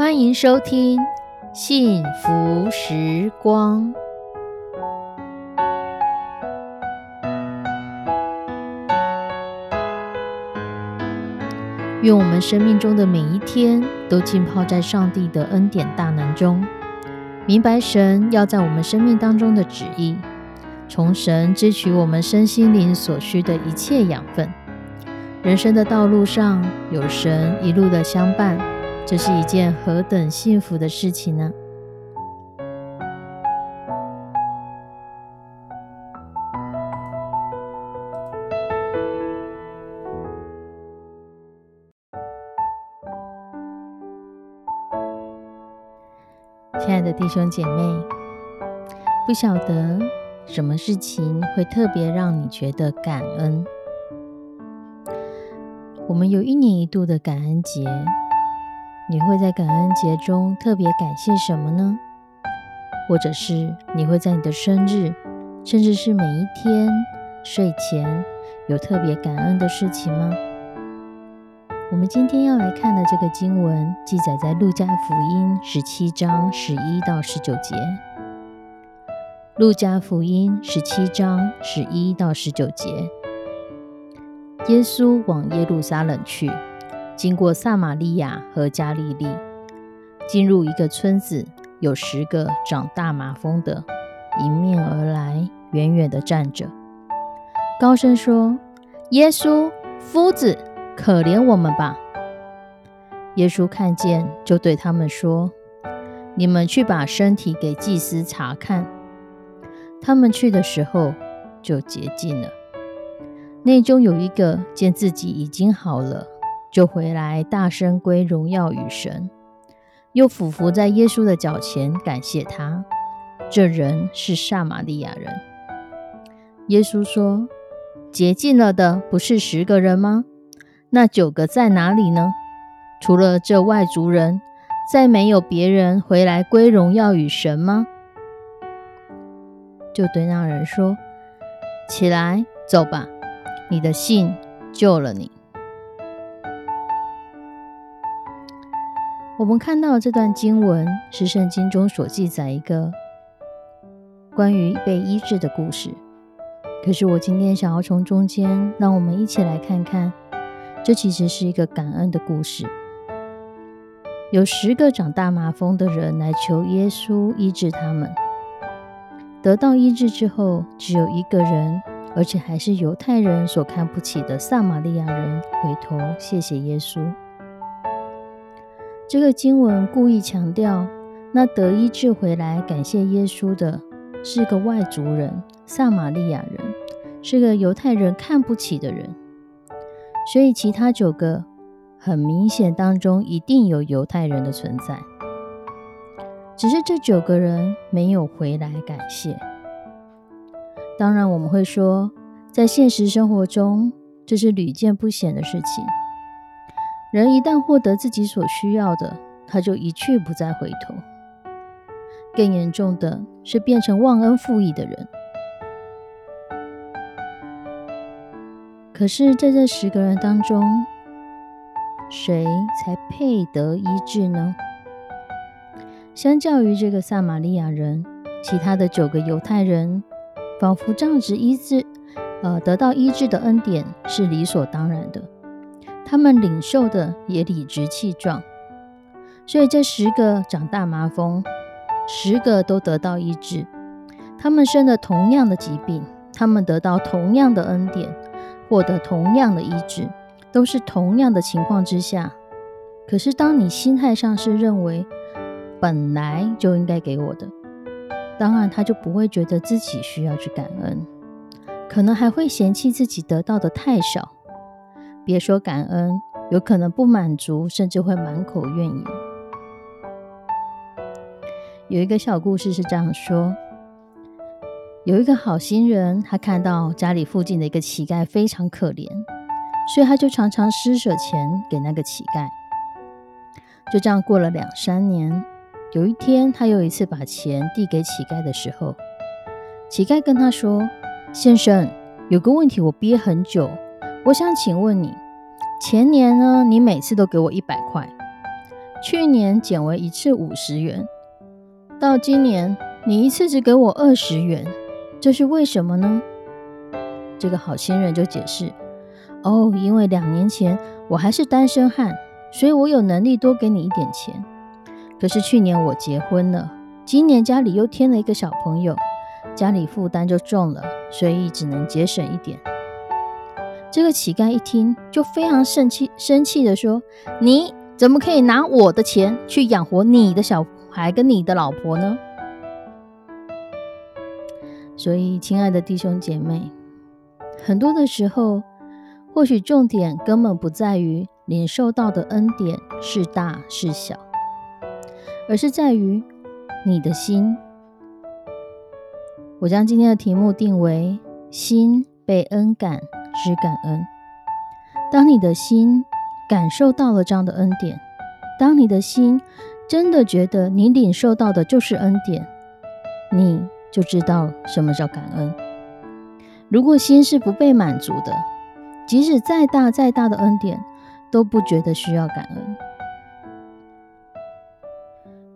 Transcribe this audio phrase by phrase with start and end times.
[0.00, 0.98] 欢迎收听
[1.52, 3.82] 《幸福时光》。
[12.00, 16.64] 愿我们生命中的每一天都浸泡在上帝的恩典大能中，
[17.44, 20.16] 明白神要在我们生命当中的旨意，
[20.88, 24.50] 从神支取我们身心灵所需的一切养分。
[25.42, 28.56] 人生的道路上有神一路的相伴，
[29.10, 31.52] 这是一件何等幸福的事情呢？
[46.78, 47.82] 亲爱的弟兄姐妹，
[49.26, 49.98] 不晓得
[50.46, 53.66] 什么事情会特别让你觉得感恩？
[56.06, 57.84] 我们有一年一度的感恩节，
[59.10, 61.98] 你会在感恩节中特别感谢什么呢？
[63.08, 65.12] 或者是你会在你的生日，
[65.64, 66.88] 甚至是每一天
[67.42, 68.24] 睡前
[68.68, 70.30] 有特别感恩的事情吗？
[71.90, 77.74] 我们今天要来看的这个经文，记载在路加福音十七章十一到十九节。
[79.56, 82.88] 路加福音十七章十一到十九节，
[84.68, 86.48] 耶稣往耶路撒冷去，
[87.20, 89.28] 经过撒玛利亚和加利利，
[90.26, 91.44] 进入一个村子，
[91.78, 93.84] 有十个长大麻风的
[94.40, 96.64] 迎面而来，远远的站着，
[97.78, 98.58] 高声说
[99.12, 100.56] ：“耶稣，夫子！”
[100.96, 101.94] 可怜我们吧！
[103.34, 105.52] 耶稣看见，就对他们说
[106.36, 108.86] ：“你们去把身体给祭司查看。”
[110.00, 111.12] 他们去的时候，
[111.60, 112.48] 就洁净了。
[113.62, 116.26] 内中有一个见自己已经好了，
[116.70, 119.28] 就回来大声归荣耀与神，
[120.12, 122.84] 又俯伏在耶稣的脚前感谢他。
[123.50, 125.32] 这人是撒玛利亚人。
[126.68, 127.48] 耶稣说
[128.12, 130.24] ：“洁净了的不是十个人吗？”
[130.90, 132.30] 那九个在哪里呢？
[133.00, 134.40] 除了这外族人，
[134.92, 137.86] 再没有别人回来归荣耀与神吗？
[139.92, 140.96] 就对那人说
[141.88, 143.08] ：“起来，走吧，
[143.68, 144.32] 你的信
[144.72, 145.30] 救了你。”
[149.40, 152.92] 我们看到这段经文是圣经中所记载一个
[154.36, 155.88] 关于被医治的故事。
[156.84, 160.12] 可是我今天想要从中间，让我们一起来看看。
[160.84, 162.66] 这其实是一个感恩的故事。
[164.30, 168.14] 有十个长大麻风的人来求耶稣医治他们，
[169.40, 171.80] 得到医治之后，只有一个人，
[172.14, 177.00] 而且还是犹太人所看不起的撒玛利亚人，回头谢谢耶稣。
[179.10, 180.86] 这个经文故意强调，
[181.32, 183.80] 那得医治回来感谢耶稣的
[184.22, 186.60] 是个外族人，撒玛利亚人，
[187.20, 189.12] 是个犹太人看不起的人。
[190.32, 191.44] 所以，其他九个
[191.98, 194.96] 很明显当中一定有犹太人的存在，
[196.56, 199.36] 只是这九个人没有回来感谢。
[200.96, 202.12] 当然，我们会说，
[202.52, 203.92] 在现实生活中，
[204.24, 205.84] 这是屡见不鲜的事情。
[207.12, 209.16] 人一旦获得自己所需要的，
[209.46, 210.94] 他就一去不再回头。
[212.32, 215.08] 更严重的是，变成忘恩负义的人。
[218.92, 220.62] 可是，在这十个人当中，
[222.08, 222.46] 谁
[222.84, 224.54] 才配得医治呢？
[226.14, 228.04] 相较于这个撒玛利亚人，
[228.44, 230.04] 其他的九个犹太人，
[230.60, 231.84] 仿佛这样子医治，
[232.42, 235.20] 呃，得到医治的恩典是理所当然的，
[236.10, 238.42] 他们领受的也理直气壮。
[239.46, 241.44] 所以，这十个长大麻风，
[242.08, 243.64] 十个都得到医治，
[244.36, 246.02] 他们生了同样的疾病，
[246.34, 248.12] 他们得到同样的恩典。
[248.68, 250.08] 获得同样的医治，
[250.52, 252.32] 都是同样的情况之下。
[253.08, 255.06] 可是，当你心态上是认为
[255.80, 257.48] 本来就应该给我的，
[258.36, 261.06] 当然他就不会觉得自己需要去感恩，
[261.88, 264.32] 可能还会嫌弃自己得到的太少。
[265.30, 269.04] 别说感恩，有可能不满足，甚至会满口怨言。
[271.86, 273.54] 有一个小故事是这样说。
[275.04, 279.06] 有一个好心人，他看到家里附近的一个乞丐非常可怜，
[279.94, 282.48] 所以他就常常施舍钱给那个乞丐。
[283.92, 285.44] 就这样过了两三年，
[285.92, 288.96] 有一天他又一次把钱递给乞丐的时候，
[289.88, 290.82] 乞丐跟他说
[291.32, 291.88] ：“先生，
[292.30, 293.70] 有个问题我憋很久，
[294.22, 295.14] 我想请问你，
[295.80, 298.06] 前年呢，你每次都给我一百块，
[299.02, 301.08] 去年减为一次五十元，
[301.98, 302.76] 到今年
[303.06, 304.66] 你一次只给我二十元，
[305.22, 306.20] 这是为什么呢？”
[307.40, 308.70] 这个好心人就解释
[309.42, 310.78] ：“哦，因为两年前
[311.08, 312.14] 我还是单身汉，
[312.52, 314.44] 所以我有能力多给你一点钱。
[315.18, 316.70] 可是去年我结婚了，
[317.06, 318.94] 今年家里又添了一个小朋友，
[319.54, 322.58] 家里负担就重了，所以只能节省一点。”
[323.90, 327.02] 这个乞丐一听就非常生气，生气的说
[327.42, 332.16] ：“你怎么可以拿我的钱去养活你的小孩跟你的老婆呢？”
[334.96, 336.70] 所以，亲爱的弟兄姐妹。
[337.64, 338.62] 很多的时候，
[339.34, 344.14] 或许重点根本不在于领受到的恩典是大是小，
[345.48, 346.22] 而是在于
[346.86, 347.56] 你的心。
[349.58, 351.18] 我将今天的题目定为
[351.50, 353.00] “心被恩感
[353.42, 354.06] 知感恩”。
[355.12, 356.04] 当你的心
[356.48, 358.00] 感受到了这样的恩典，
[358.58, 359.40] 当你的心
[359.88, 362.46] 真的觉得你领受到的就是恩典，
[363.32, 365.52] 你就知道什么叫感恩。
[366.68, 368.32] 如果心是不被满足的，
[369.08, 370.80] 即使再大再大的恩典，
[371.32, 372.76] 都不觉得需要感恩。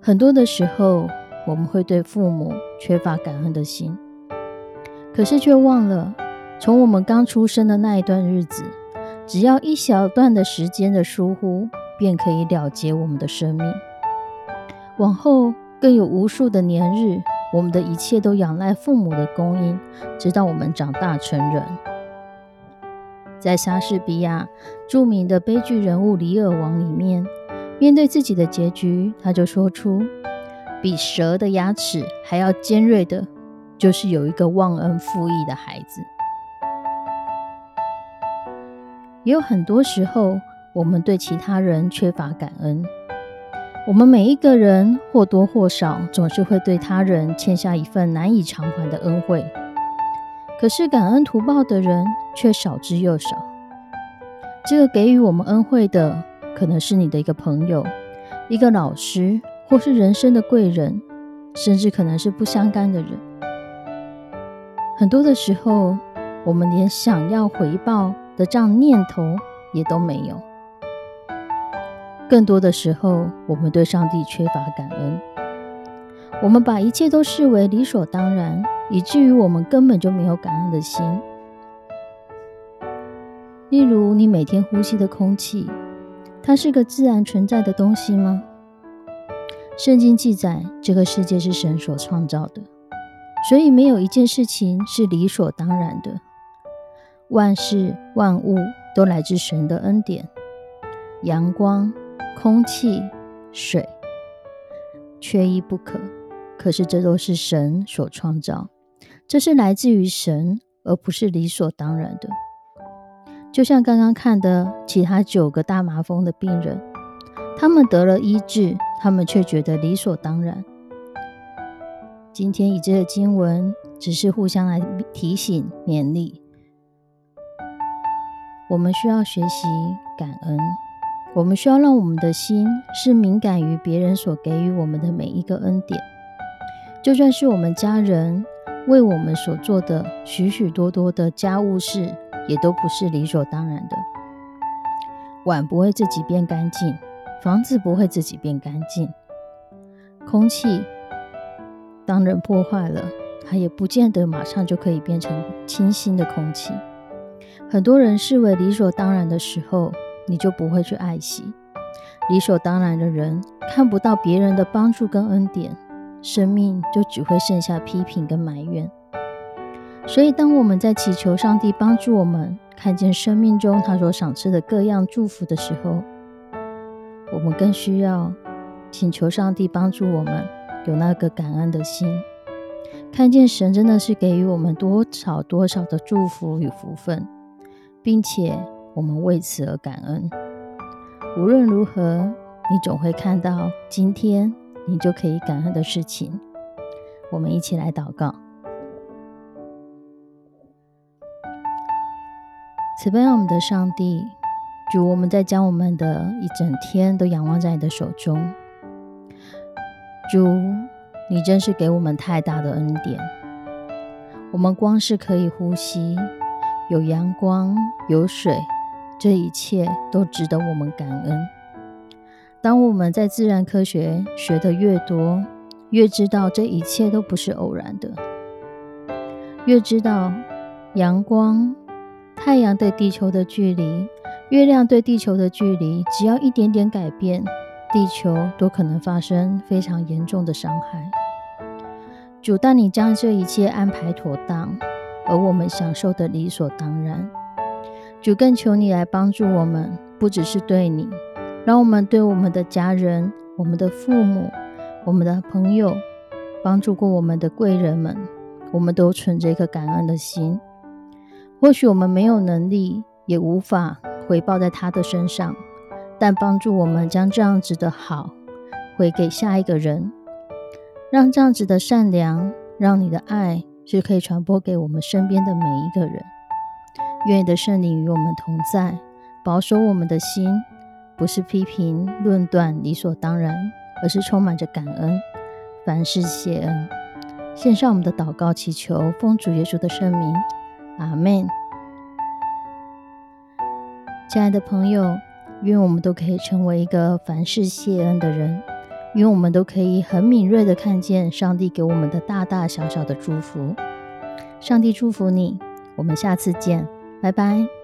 [0.01, 1.09] 很多的时候，
[1.47, 3.97] 我们会对父母缺乏感恩的心，
[5.15, 6.13] 可是却忘了，
[6.65, 8.65] 从我们刚出生的那一段日子，
[9.27, 11.69] 只要一小段的时间的疏忽，
[11.99, 13.71] 便可以了结我们的生命。
[14.97, 17.21] 往后更有无数的年日。
[17.53, 19.79] 我们的一切都仰赖父母的供应，
[20.19, 21.63] 直到我们长大成人。
[23.39, 24.49] 在莎士比亚
[24.89, 27.27] 著名的悲剧人物《李尔王》里面，
[27.79, 30.03] 面对自己的结局，他就说出
[30.81, 33.27] ：“比蛇的牙齿还要尖锐的，
[33.77, 36.01] 就是有一个忘恩负义的孩子。”
[39.25, 40.39] 也有很多时候，
[40.75, 42.85] 我们对其他人缺乏感恩。
[43.87, 49.43] 我们每一个人或多或少总是会对他人欠下一份难以偿还的恩惠，
[50.61, 52.05] 可是感恩图报的人
[52.35, 53.31] 却少之又少。
[54.67, 56.23] 这个给予我们恩惠的，
[56.55, 57.83] 可能是你的一个朋友、
[58.51, 61.01] 一个老师，或是人生的贵人，
[61.55, 63.11] 甚至可能是不相干的人。
[64.99, 65.97] 很多的时候，
[66.45, 69.37] 我们连想要回报的这样念头
[69.73, 70.41] 也都没有。
[72.29, 75.21] 更多的时候，我们对上帝缺乏感恩，
[76.43, 81.05] 我们把一切都视为理所当然，以至于我们根本就没有感恩的心。
[83.69, 85.69] 例如，你每天呼吸的空气，
[86.43, 88.43] 它是个自然存在的东西吗？
[89.77, 92.63] 圣经记载，这个世界是神所创造的，
[93.49, 96.21] 所以没有一件事情是理所当然的。
[97.31, 98.57] 万事万物
[98.95, 100.29] 都来自神的恩典，
[101.23, 101.93] 阳光。
[102.37, 103.01] 空气、
[103.53, 103.89] 水，
[105.21, 106.01] 缺一不可。
[106.59, 108.69] 可是这都是神所创造，
[109.27, 112.29] 这是来自于神，而不是理所当然的。
[113.53, 116.79] 就像刚刚看的其他九个大麻风的病人，
[117.57, 120.65] 他们得了医治，他们却觉得理所当然。
[122.33, 124.81] 今天以这个经文，只是互相来
[125.13, 126.43] 提醒、勉励，
[128.69, 129.67] 我们需要学习
[130.17, 130.59] 感恩。
[131.35, 136.01] 我们需要让我们的心是敏感于别人所给予我们的每一个恩典，
[137.03, 138.47] 就算是我们家人
[138.87, 142.15] 为我们所做的许许多多的家务事，
[142.47, 143.97] 也都不是理所当然的。
[145.45, 146.97] 碗不会自己变干净，
[147.43, 149.13] 房子不会自己变干净，
[150.25, 150.85] 空气
[152.07, 153.03] 当人破坏了，
[153.45, 156.73] 它也不见得马上就可以变成清新的空气。
[157.75, 159.91] 很多人视为理所当然的时候。
[160.27, 161.45] 你就不会去爱惜
[162.31, 165.77] 理所当然的人，看不到别人的帮助跟恩典，
[166.23, 168.91] 生命就只会剩下批评跟埋怨。
[170.07, 176.03] 所以，当我们在祈求上帝帮助我们看见生命中他所赏赐的各样祝福的时候，
[177.35, 178.33] 我们更需要
[178.91, 180.43] 请求上帝帮助我们
[180.87, 182.09] 有那个感恩的心，
[183.13, 187.29] 看见神真的是给予我们多少多少的祝福与福分，
[188.05, 188.57] 并且。
[188.95, 190.31] 我们为此而感恩。
[191.37, 192.33] 无论如何，
[192.71, 194.55] 你总会看到今天
[194.87, 196.41] 你就可以感恩的事情。
[197.33, 198.33] 我们一起来祷告：
[203.03, 204.23] 慈悲我们的上帝，
[204.93, 208.37] 主，我们在将我们的一整天都仰望在你的手中。
[210.31, 210.47] 主，
[211.29, 213.19] 你真是给我们太大的恩典。
[214.53, 216.17] 我们光是可以呼吸，
[216.91, 217.77] 有阳光，
[218.09, 218.55] 有水。
[219.19, 221.47] 这一切都值得我们感恩。
[222.61, 225.43] 当我们在自然科学学的越多，
[225.91, 228.11] 越知道这一切都不是偶然的，
[229.67, 230.33] 越知道
[230.95, 231.75] 阳光、
[232.35, 234.09] 太阳对地球的距离、
[234.51, 237.45] 月亮对地球的距离，只要一点点改变，
[237.93, 241.11] 地球都可能发生非常严重的伤害。
[242.43, 244.77] 主，但你将这一切安排妥当，
[245.27, 247.29] 而我们享受的理所当然。
[248.21, 251.09] 主，更求你来帮助我们，不只是对你，
[251.65, 254.51] 让我们对我们的家人、我们的父母。
[255.07, 255.95] 我们的朋友，
[256.63, 258.17] 帮助过我们的贵人们，
[258.73, 260.59] 我们都存着一颗感恩的心。
[261.61, 265.55] 或许我们没有能力，也无法回报在他的身上，
[266.19, 268.31] 但帮助我们将这样子的好
[268.97, 270.11] 回给下一个人，
[271.13, 276.25] 让这样子的善良，让你的爱是可以传播给我们身边的每一个人。
[277.29, 278.99] 愿你的圣灵与我们同在，
[279.45, 280.49] 保守我们的心，
[281.17, 283.55] 不是批评、论断、理所当然。
[284.03, 285.19] 而是充满着感恩，
[285.87, 286.89] 凡事谢恩，
[287.55, 290.35] 献上我们的祷告，祈求奉主耶稣的圣名，
[290.99, 291.47] 阿门。
[294.29, 295.17] 亲爱的朋友，
[295.63, 298.63] 愿我们都可以成为一个凡事谢恩的人，
[299.15, 303.75] 因为我们都可以很敏锐的看见上帝给我们的大大小小的祝福。
[304.61, 305.59] 上帝祝福你，
[305.95, 306.87] 我们下次见，
[307.23, 307.84] 拜拜。